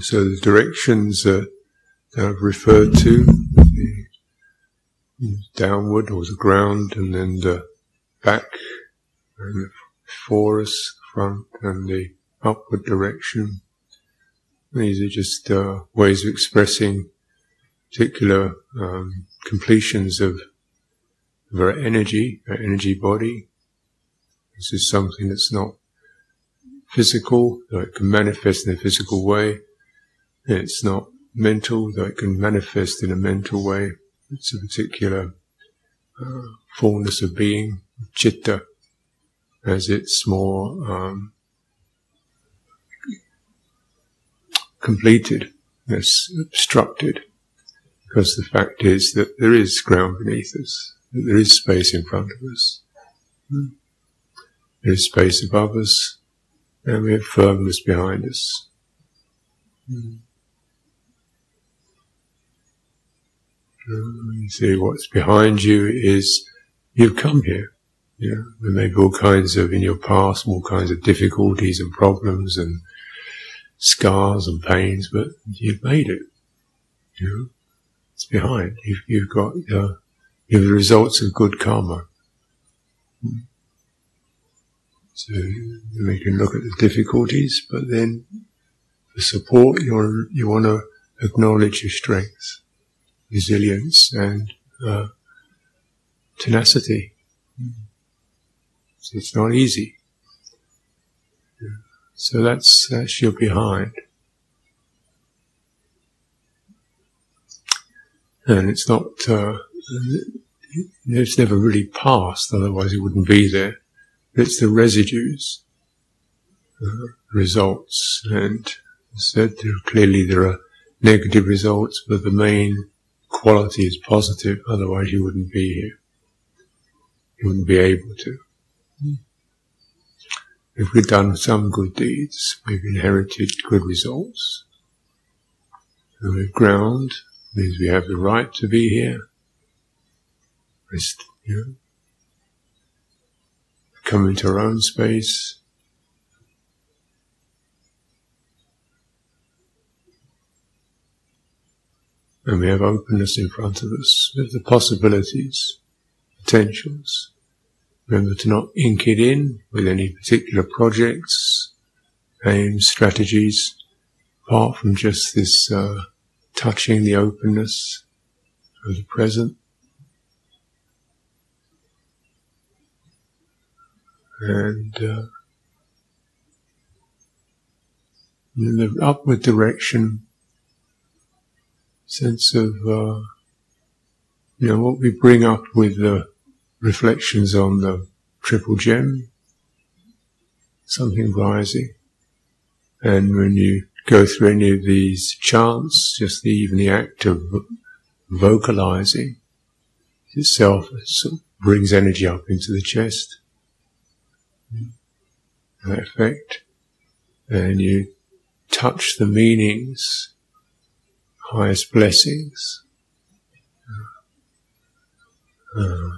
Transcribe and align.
So 0.00 0.24
the 0.24 0.38
directions 0.42 1.22
that 1.22 1.50
I've 2.18 2.40
referred 2.40 2.96
to, 2.98 3.24
the 5.18 5.38
downward 5.56 6.10
or 6.10 6.24
the 6.24 6.36
ground, 6.36 6.94
and 6.96 7.14
then 7.14 7.40
the 7.40 7.66
back, 8.22 8.44
and 9.38 9.64
the 9.64 9.70
forest, 10.26 10.94
front, 11.12 11.46
and 11.62 11.88
the 11.88 12.14
upward 12.42 12.84
direction. 12.84 13.60
These 14.72 15.00
are 15.00 15.08
just 15.08 15.50
uh, 15.50 15.80
ways 15.94 16.24
of 16.24 16.30
expressing 16.30 17.10
particular 17.90 18.54
um, 18.80 19.26
completions 19.46 20.20
of, 20.20 20.40
of 21.52 21.60
our 21.60 21.70
energy, 21.70 22.42
our 22.48 22.56
energy 22.56 22.94
body. 22.94 23.48
This 24.56 24.72
is 24.72 24.90
something 24.90 25.28
that's 25.28 25.52
not 25.52 25.76
physical, 26.88 27.60
though 27.70 27.80
it 27.80 27.94
can 27.94 28.10
manifest 28.10 28.66
in 28.66 28.74
a 28.74 28.76
physical 28.76 29.24
way. 29.24 29.60
It's 30.46 30.84
not 30.84 31.08
mental, 31.34 31.92
though 31.92 32.04
it 32.04 32.18
can 32.18 32.38
manifest 32.38 33.02
in 33.02 33.10
a 33.10 33.16
mental 33.16 33.64
way. 33.64 33.92
It's 34.30 34.54
a 34.54 34.58
particular 34.58 35.34
uh, 36.20 36.42
fullness 36.76 37.22
of 37.22 37.34
being, 37.34 37.80
citta, 38.14 38.62
as 39.64 39.88
it's 39.88 40.26
more 40.26 40.90
um, 40.90 41.32
completed, 44.80 45.52
less 45.88 46.30
obstructed. 46.40 47.20
Because 48.08 48.36
the 48.36 48.44
fact 48.44 48.84
is 48.84 49.12
that 49.14 49.38
there 49.38 49.54
is 49.54 49.80
ground 49.80 50.18
beneath 50.22 50.54
us, 50.60 50.94
that 51.12 51.22
there 51.26 51.36
is 51.36 51.56
space 51.56 51.94
in 51.94 52.04
front 52.04 52.30
of 52.30 52.52
us, 52.52 52.82
hmm. 53.50 53.68
there 54.82 54.92
is 54.92 55.06
space 55.06 55.44
above 55.44 55.76
us, 55.76 56.18
and 56.84 57.02
we 57.02 57.12
have 57.12 57.24
firmness 57.24 57.82
behind 57.82 58.24
us. 58.24 58.68
Hmm. 59.90 60.16
You 63.86 64.48
see, 64.48 64.76
what's 64.76 65.06
behind 65.08 65.62
you 65.62 65.86
is 65.86 66.48
you've 66.94 67.16
come 67.16 67.42
here. 67.42 67.72
Know, 68.18 68.44
there 68.60 68.70
may 68.70 68.88
be 68.88 68.94
all 68.94 69.10
kinds 69.10 69.56
of, 69.56 69.72
in 69.72 69.82
your 69.82 69.98
past, 69.98 70.46
all 70.46 70.62
kinds 70.62 70.90
of 70.90 71.02
difficulties 71.02 71.80
and 71.80 71.92
problems 71.92 72.56
and 72.56 72.80
scars 73.76 74.46
and 74.46 74.62
pains, 74.62 75.10
but 75.12 75.28
you've 75.52 75.82
made 75.82 76.08
it. 76.08 76.22
You 77.16 77.28
know, 77.28 77.48
it's 78.14 78.24
behind. 78.24 78.78
You've, 78.84 79.02
you've 79.06 79.28
got 79.28 79.54
uh, 79.70 79.94
you 80.46 80.60
the 80.60 80.72
results 80.72 81.22
of 81.22 81.34
good 81.34 81.58
karma. 81.58 82.06
So 85.12 85.32
we 85.34 86.18
can 86.20 86.38
look 86.38 86.54
at 86.54 86.62
the 86.62 86.74
difficulties, 86.78 87.66
but 87.70 87.88
then 87.88 88.24
for 89.14 89.20
support, 89.20 89.82
you 89.82 90.28
you 90.32 90.48
want 90.48 90.64
to 90.64 90.82
acknowledge 91.22 91.82
your 91.82 91.90
strengths, 91.90 92.62
resilience, 93.34 94.14
and 94.14 94.54
uh, 94.86 95.08
tenacity. 96.38 97.12
So 99.00 99.18
it's 99.18 99.36
not 99.36 99.52
easy. 99.52 99.96
So 102.14 102.42
that's 102.42 103.20
your 103.20 103.32
behind. 103.32 103.92
and 108.46 108.68
it's 108.68 108.88
not, 108.88 109.06
uh, 109.28 109.58
it's 111.06 111.38
never 111.38 111.56
really 111.56 111.86
passed, 111.86 112.52
otherwise 112.52 112.92
it 112.92 113.02
wouldn't 113.02 113.28
be 113.28 113.50
there. 113.50 113.78
It's 114.34 114.60
the 114.60 114.68
residues, 114.68 115.62
uh, 116.82 117.06
results, 117.32 118.26
and 118.30 118.74
said 119.14 119.54
clearly 119.84 120.26
there 120.26 120.46
are 120.46 120.58
negative 121.00 121.46
results, 121.46 122.02
but 122.08 122.24
the 122.24 122.30
main 122.30 122.90
quality 123.34 123.82
is 123.82 123.96
positive, 123.96 124.60
otherwise 124.68 125.10
you 125.10 125.24
wouldn't 125.24 125.52
be 125.52 125.74
here. 125.74 125.98
You 127.38 127.48
wouldn't 127.48 127.66
be 127.66 127.78
able 127.78 128.14
to. 128.16 128.38
If 130.76 130.92
we've 130.92 131.06
done 131.06 131.36
some 131.36 131.70
good 131.70 131.94
deeds, 131.94 132.60
we've 132.66 132.84
inherited 132.84 133.50
good 133.68 133.84
results. 133.84 134.64
And 136.20 136.34
we've 136.36 136.52
ground 136.52 137.12
means 137.54 137.78
we 137.78 137.88
have 137.88 138.06
the 138.06 138.16
right 138.16 138.52
to 138.54 138.68
be 138.68 138.88
here. 138.88 139.28
Rest, 140.92 141.24
you 141.44 141.56
know, 141.56 141.74
come 144.04 144.28
into 144.28 144.48
our 144.48 144.60
own 144.60 144.80
space. 144.80 145.56
And 152.46 152.60
we 152.60 152.68
have 152.68 152.82
openness 152.82 153.38
in 153.38 153.48
front 153.48 153.82
of 153.82 153.90
us 153.98 154.32
with 154.36 154.52
the 154.52 154.60
possibilities, 154.60 155.78
potentials. 156.44 157.30
Remember 158.06 158.34
to 158.34 158.48
not 158.48 158.68
ink 158.76 159.08
it 159.08 159.18
in 159.18 159.60
with 159.72 159.86
any 159.86 160.10
particular 160.10 160.62
projects, 160.62 161.72
aims, 162.44 162.86
strategies, 162.86 163.74
apart 164.46 164.76
from 164.76 164.94
just 164.94 165.34
this 165.34 165.72
uh, 165.72 166.02
touching 166.54 167.02
the 167.02 167.16
openness 167.16 168.04
of 168.86 168.96
the 168.96 169.04
present. 169.04 169.56
And 174.40 174.94
uh, 174.96 175.22
in 178.58 178.76
the 178.76 178.98
upward 179.00 179.40
direction, 179.40 180.26
sense 182.06 182.54
of, 182.54 182.74
uh, 182.86 183.20
you 184.58 184.68
know, 184.68 184.80
what 184.80 184.98
we 184.98 185.10
bring 185.10 185.44
up 185.44 185.62
with 185.74 185.98
the 185.98 186.26
reflections 186.80 187.54
on 187.54 187.80
the 187.80 188.06
triple 188.42 188.76
gem, 188.76 189.28
something 190.84 191.32
rising. 191.32 191.94
And 193.02 193.34
when 193.36 193.54
you 193.54 193.86
go 194.06 194.26
through 194.26 194.52
any 194.52 194.70
of 194.70 194.84
these 194.84 195.32
chants, 195.40 196.16
just 196.18 196.42
the, 196.42 196.50
even 196.50 196.76
the 196.76 196.90
act 196.90 197.24
of 197.24 197.42
vocalizing 198.30 199.36
itself 200.32 200.88
sort 201.04 201.34
of 201.34 201.40
brings 201.60 201.92
energy 201.92 202.26
up 202.26 202.44
into 202.48 202.72
the 202.72 202.82
chest. 202.82 203.38
That 205.84 206.00
effect. 206.00 206.62
And 207.48 207.80
you 207.80 208.12
touch 208.70 209.16
the 209.18 209.26
meanings, 209.26 210.33
highest 211.50 211.92
blessings. 211.92 212.82
Uh, 215.76 216.10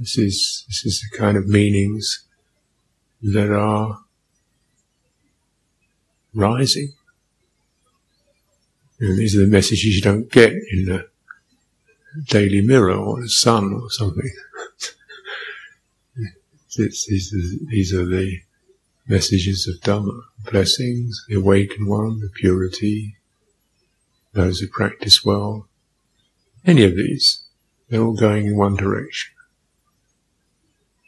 this 0.00 0.18
is 0.18 0.64
this 0.68 0.84
is 0.84 1.00
the 1.00 1.16
kind 1.16 1.36
of 1.36 1.48
meanings 1.48 2.24
that 3.22 3.50
are 3.50 4.00
rising. 6.34 6.92
Know, 9.00 9.16
these 9.16 9.36
are 9.36 9.40
the 9.40 9.46
messages 9.46 9.96
you 9.96 10.02
don't 10.02 10.30
get 10.30 10.52
in 10.52 10.84
the 10.84 11.08
Daily 12.28 12.60
Mirror 12.60 12.94
or 12.94 13.20
the 13.20 13.28
Sun 13.28 13.72
or 13.72 13.90
something. 13.90 14.30
these, 16.76 17.32
are, 17.34 17.66
these 17.68 17.92
are 17.92 18.04
the 18.04 18.42
messages 19.08 19.66
of 19.66 19.80
Dhamma, 19.80 20.20
blessings, 20.50 21.24
the 21.28 21.34
awakened 21.34 21.88
one, 21.88 22.20
the 22.20 22.28
purity, 22.28 23.16
those 24.32 24.60
who 24.60 24.68
practice 24.68 25.24
well. 25.24 25.68
Any 26.64 26.84
of 26.84 26.96
these, 26.96 27.42
they're 27.88 28.00
all 28.00 28.14
going 28.14 28.46
in 28.46 28.56
one 28.56 28.76
direction, 28.76 29.34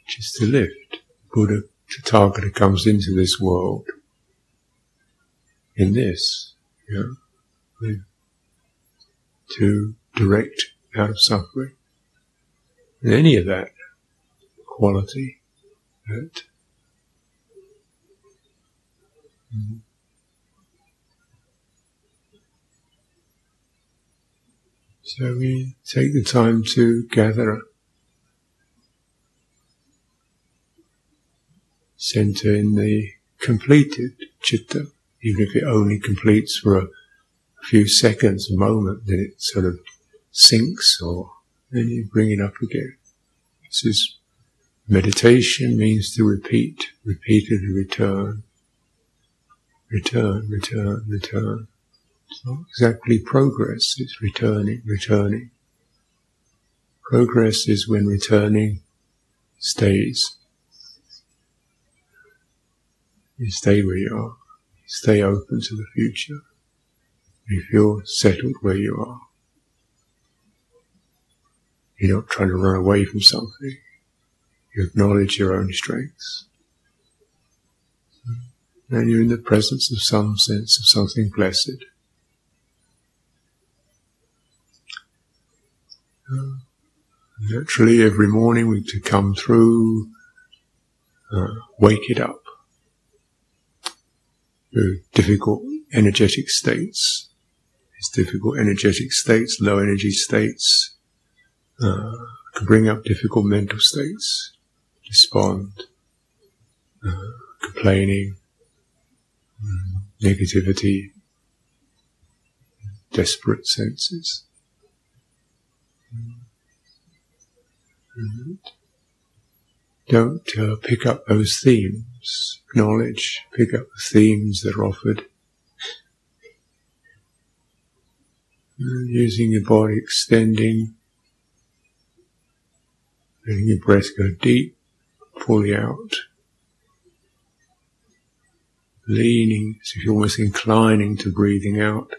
which 0.03 0.19
is 0.19 0.31
to 0.39 0.45
lift. 0.45 0.99
Buddha 1.33 1.63
Tathagata 1.89 2.53
comes 2.53 2.87
into 2.87 3.13
this 3.15 3.39
world 3.39 3.87
in 5.75 5.93
this, 5.93 6.53
you 6.87 7.15
know, 7.81 7.95
to 9.57 9.95
direct 10.15 10.65
out 10.95 11.09
of 11.09 11.19
suffering. 11.19 11.73
And 13.01 13.13
any 13.13 13.35
of 13.35 13.45
that 13.45 13.69
quality 14.65 15.41
that 16.07 16.43
mm, 19.55 19.79
So 25.07 25.35
we 25.37 25.75
take 25.85 26.13
the 26.13 26.23
time 26.23 26.63
to 26.73 27.03
gather 27.03 27.61
center 31.95 32.55
in 32.55 32.73
the 32.73 33.11
completed 33.39 34.13
citta 34.41 34.87
even 35.21 35.43
if 35.43 35.55
it 35.55 35.63
only 35.63 35.99
completes 35.99 36.57
for 36.57 36.79
a 36.79 36.87
few 37.61 37.87
seconds, 37.87 38.49
a 38.49 38.57
moment, 38.57 39.05
then 39.05 39.19
it 39.19 39.41
sort 39.41 39.65
of 39.65 39.79
sinks 40.31 40.99
or 40.99 41.31
then 41.69 41.87
you 41.87 42.07
bring 42.11 42.31
it 42.31 42.41
up 42.41 42.53
again. 42.61 42.95
This 43.63 43.85
is 43.85 44.17
meditation 44.87 45.77
means 45.77 46.15
to 46.15 46.23
repeat, 46.23 46.87
repeatedly 47.03 47.73
return. 47.73 48.41
return, 49.91 50.49
return, 50.49 51.05
return. 51.07 51.67
It's 52.29 52.45
not 52.45 52.59
exactly 52.69 53.19
progress, 53.19 53.95
it's 53.97 54.21
returning, 54.21 54.81
returning. 54.85 55.51
Progress 57.03 57.67
is 57.67 57.87
when 57.87 58.07
returning 58.07 58.81
stays. 59.59 60.35
You 63.37 63.51
stay 63.51 63.83
where 63.83 63.97
you 63.97 64.17
are. 64.17 64.37
Stay 64.87 65.21
open 65.21 65.61
to 65.61 65.75
the 65.75 65.85
future. 65.93 66.41
You 67.47 67.61
feel 67.69 68.01
settled 68.05 68.55
where 68.61 68.77
you 68.77 68.95
are. 68.97 69.21
You're 71.99 72.17
not 72.17 72.29
trying 72.29 72.49
to 72.49 72.55
run 72.55 72.75
away 72.75 73.05
from 73.05 73.21
something. 73.21 73.77
You 74.75 74.83
acknowledge 74.85 75.37
your 75.37 75.53
own 75.55 75.71
strengths. 75.73 76.45
And 78.89 79.09
you're 79.09 79.21
in 79.21 79.29
the 79.29 79.37
presence 79.37 79.91
of 79.91 80.01
some 80.01 80.37
sense 80.37 80.79
of 80.79 80.85
something 80.85 81.29
blessed. 81.35 81.85
Naturally, 87.39 88.01
every 88.01 88.27
morning 88.27 88.67
we 88.67 88.83
to 88.83 88.99
come 88.99 89.35
through, 89.35 90.09
uh, 91.31 91.47
wake 91.79 92.09
it 92.09 92.19
up. 92.19 92.41
Difficult 95.13 95.61
energetic 95.93 96.49
states. 96.49 97.29
These 97.93 98.25
difficult 98.25 98.57
energetic 98.57 99.11
states, 99.13 99.59
low 99.61 99.79
energy 99.79 100.11
states, 100.11 100.95
uh, 101.79 102.11
can 102.55 102.65
bring 102.65 102.87
up 102.87 103.03
difficult 103.03 103.45
mental 103.45 103.79
states 103.79 104.53
despond, 105.05 105.71
uh, 107.05 107.31
complaining, 107.61 108.37
um, 109.63 110.03
negativity, 110.21 111.11
desperate 113.11 113.67
senses. 113.67 114.44
Mm-hmm. 118.17 118.53
Don't 120.07 120.49
uh, 120.57 120.75
pick 120.81 121.05
up 121.05 121.25
those 121.25 121.59
themes. 121.61 122.61
Knowledge, 122.73 123.41
pick 123.53 123.73
up 123.73 123.87
the 123.87 124.03
themes 124.11 124.61
that 124.61 124.75
are 124.75 124.85
offered. 124.85 125.25
Uh, 128.79 129.03
using 129.07 129.51
your 129.51 129.63
body, 129.63 129.97
extending, 129.97 130.95
letting 133.47 133.67
your 133.67 133.79
breath 133.79 134.07
go 134.17 134.31
deep 134.41 134.75
fully 135.45 135.75
out. 135.75 136.15
Leaning 139.07 139.79
if 139.81 140.03
you're 140.03 140.13
almost 140.13 140.39
inclining 140.39 141.15
to 141.17 141.31
breathing 141.31 141.79
out. 141.79 142.15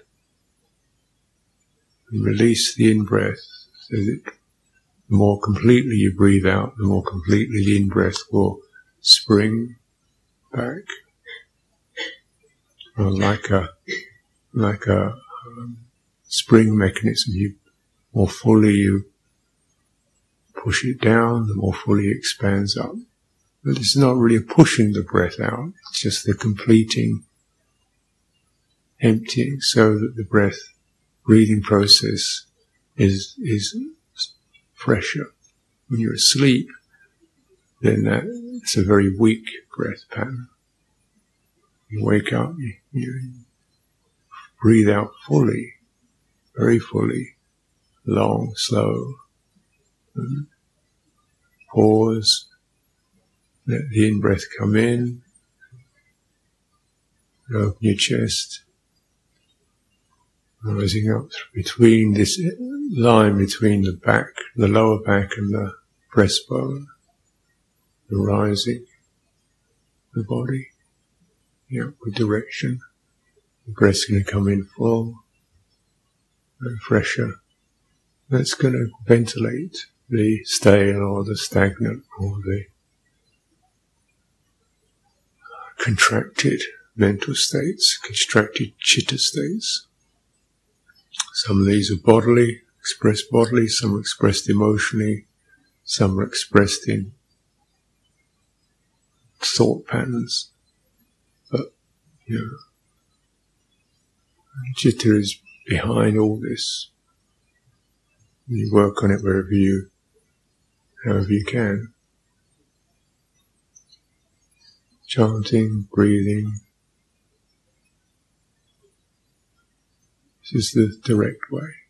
And 2.11 2.25
release 2.25 2.75
the 2.75 2.91
in 2.91 3.05
breath 3.05 3.41
so 3.89 3.97
that 3.97 4.23
the 5.08 5.17
more 5.17 5.41
completely 5.41 5.97
you 5.97 6.12
breathe 6.14 6.47
out, 6.47 6.76
the 6.76 6.85
more 6.85 7.03
completely 7.03 7.64
the 7.64 7.76
in 7.76 7.88
breath 7.88 8.19
will 8.32 8.61
spring 9.00 9.76
back. 10.53 10.82
Or 12.99 13.11
like 13.11 13.50
a, 13.50 13.69
like 14.53 14.87
a 14.87 15.14
um, 15.47 15.79
spring 16.25 16.76
mechanism, 16.76 17.35
you 17.35 17.55
more 18.14 18.29
fully 18.29 18.73
you 18.73 19.05
push 20.55 20.85
it 20.85 21.00
down, 21.00 21.47
the 21.47 21.55
more 21.55 21.75
fully 21.75 22.09
it 22.09 22.17
expands 22.17 22.76
up. 22.76 22.94
But 23.62 23.76
it's 23.76 23.97
not 23.97 24.17
really 24.17 24.43
pushing 24.43 24.93
the 24.93 25.02
breath 25.02 25.38
out, 25.41 25.73
it's 25.91 26.00
just 26.00 26.25
the 26.25 26.35
completing, 26.35 27.25
emptying 29.00 29.61
so 29.61 29.99
that 29.99 30.14
the 30.17 30.25
breath 30.25 30.59
breathing 31.25 31.62
process 31.62 32.47
is, 32.97 33.35
is 33.38 33.76
fresher. 34.76 35.32
When 35.88 36.00
you're 36.00 36.14
asleep, 36.14 36.69
then 37.81 38.05
that, 38.05 38.25
it's 38.62 38.76
a 38.76 38.84
very 38.84 39.17
weak 39.17 39.46
breath 39.76 40.05
pattern. 40.11 40.49
You 41.88 42.05
wake 42.05 42.32
up, 42.32 42.55
you, 42.58 42.75
you 42.93 43.32
breathe 44.61 44.88
out 44.88 45.11
fully, 45.26 45.75
very 46.56 46.78
fully, 46.78 47.37
long, 48.05 48.52
slow. 48.56 49.14
Pause, 51.73 52.46
let 53.67 53.88
the 53.90 54.08
in 54.08 54.20
breath 54.20 54.44
come 54.58 54.75
in. 54.75 55.23
Open 57.55 57.76
your 57.81 57.94
chest. 57.94 58.62
Rising 60.69 61.13
up 61.13 61.31
between 61.55 62.15
this 62.15 62.41
line 62.91 63.39
between 63.39 63.83
the 63.83 63.93
back, 63.93 64.35
the 64.57 64.67
lower 64.67 65.01
back 65.01 65.31
and 65.37 65.55
the 65.55 65.73
breastbone. 66.13 66.87
The 68.11 68.17
rising, 68.17 68.85
the 70.13 70.25
body, 70.25 70.69
the 71.69 71.83
upward 71.83 72.15
direction. 72.15 72.81
The 73.67 73.73
breath's 73.73 74.07
going 74.07 74.25
to 74.25 74.31
come 74.31 74.49
in 74.49 74.65
full 74.65 75.15
and 76.61 76.81
fresher. 76.81 77.35
That's 78.29 78.55
going 78.55 78.75
to 78.75 78.91
ventilate 79.07 79.87
the 80.09 80.43
stale 80.45 81.03
or 81.03 81.23
the 81.23 81.37
stagnant 81.37 82.05
or 82.19 82.41
the 82.45 82.65
contracted 85.79 86.61
mental 86.97 87.37
states, 87.37 87.99
contracted 87.99 88.73
citta 88.81 89.19
states. 89.19 89.86
Some 91.33 91.61
of 91.61 91.67
these 91.67 91.91
are 91.93 91.97
bodily, 91.97 92.63
expressed 92.81 93.31
bodily, 93.31 93.69
some 93.69 93.95
are 93.95 94.01
expressed 94.01 94.49
emotionally, 94.49 95.27
some 95.85 96.19
are 96.19 96.25
expressed 96.25 96.89
in 96.89 97.13
thought 99.41 99.87
patterns. 99.87 100.51
But, 101.51 101.73
you 102.27 102.39
know, 102.39 102.59
citta 104.77 105.19
is 105.19 105.39
behind 105.67 106.19
all 106.19 106.41
this. 106.41 106.91
You 108.49 108.71
work 108.73 109.03
on 109.03 109.11
it 109.11 109.23
wherever 109.23 109.53
you, 109.53 109.91
however 111.05 111.33
you 111.33 111.45
can. 111.45 111.93
chanting, 115.07 115.89
breathing. 115.93 116.53
This 120.53 120.76
is 120.76 121.03
the 121.03 121.09
direct 121.09 121.50
way. 121.50 121.86